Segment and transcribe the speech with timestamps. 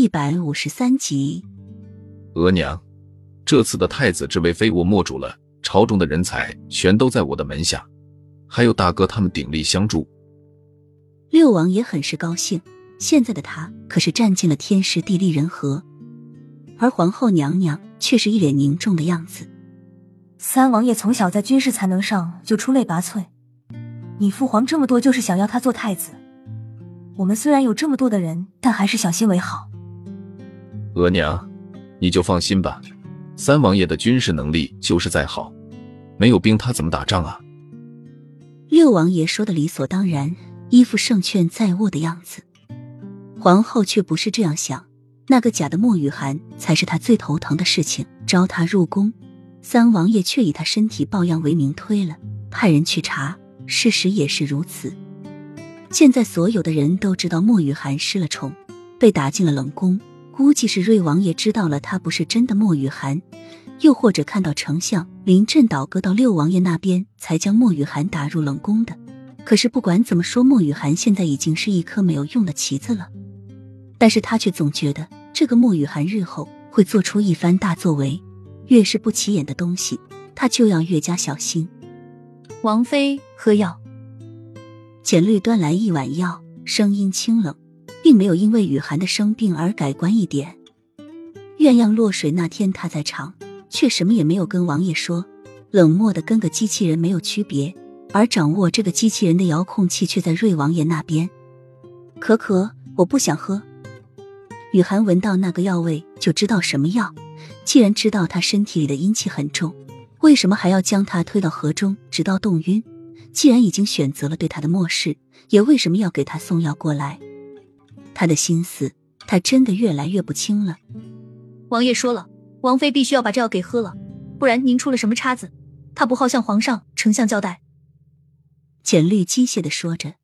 [0.00, 1.44] 第一百五十三集，
[2.34, 2.80] 额娘，
[3.44, 7.84] 这次的太子之位非我莫主了，朝中的人才全都在我的门下，
[8.48, 10.08] 还有大哥他们鼎力相助。
[11.28, 12.62] 六王爷很是高兴，
[12.98, 15.84] 现在的他可是占尽了天时地利人和，
[16.78, 19.46] 而皇后娘娘却是一脸凝重的样子。
[20.38, 23.26] 三王爷从小在军事才能上就出类拔萃，
[24.16, 26.12] 你父皇这么多就是想要他做太子。
[27.16, 29.69] 我们虽然有这么多的人，但还是小心为好。
[30.94, 31.48] 额娘，
[32.00, 32.80] 你就放心吧，
[33.36, 35.52] 三王爷的军事能力就是再好，
[36.18, 37.40] 没有兵他怎么打仗啊？
[38.68, 40.34] 六王爷说的理所当然，
[40.68, 42.42] 一副胜券在握的样子。
[43.38, 44.84] 皇后却不是这样想，
[45.28, 48.04] 那个假的莫雨涵才是她最头疼的事情。
[48.26, 49.12] 招他入宫，
[49.60, 52.16] 三王爷却以他身体抱恙为名推了，
[52.48, 54.94] 派人去查，事实也是如此。
[55.90, 58.52] 现在所有的人都知道莫雨涵失了宠，
[59.00, 60.00] 被打进了冷宫。
[60.32, 63.20] 估计是瑞王爷知道了他不是真的莫雨涵，
[63.80, 68.96] 又或者看到丞相临阵倒戈到六王爷那边，才将莫雨涵打入冷宫的。
[69.44, 73.08] 可是不管怎么说，莫雨涵现在已经是一颗没有用的棋子了。
[73.98, 78.22] 但是他却总觉得这个莫雨涵日后会做出一番大作为，
[78.68, 80.00] 越是不起眼的东西，
[80.34, 81.68] 他就要越加小心。
[82.62, 83.78] 王妃喝药，
[85.02, 87.54] 简绿端来一碗药，声音清冷。
[88.02, 90.56] 并没有因为雨涵的生病而改观一点。
[91.58, 93.34] 鸳鸯落水那天他在场，
[93.68, 95.24] 却什么也没有跟王爷说，
[95.70, 97.74] 冷漠的跟个机器人没有区别。
[98.12, 101.30] 而掌握这个机器人的遥控器却在瑞王爷那边。
[102.18, 103.62] 可可，我不想喝。
[104.72, 107.14] 雨涵闻到那个药味就知道什么药。
[107.64, 109.72] 既然知道他身体里的阴气很重，
[110.20, 112.82] 为什么还要将他推到河中直到冻晕？
[113.32, 115.16] 既然已经选择了对他的漠视，
[115.50, 117.20] 也为什么要给他送药过来？
[118.14, 118.92] 他的心思，
[119.26, 120.76] 他真的越来越不清了。
[121.68, 122.28] 王爷说了，
[122.62, 123.94] 王妃必须要把这药给喝了，
[124.38, 125.52] 不然您出了什么岔子，
[125.94, 127.60] 他不好向皇上、丞相交代。
[128.82, 130.14] 简历机械的说着，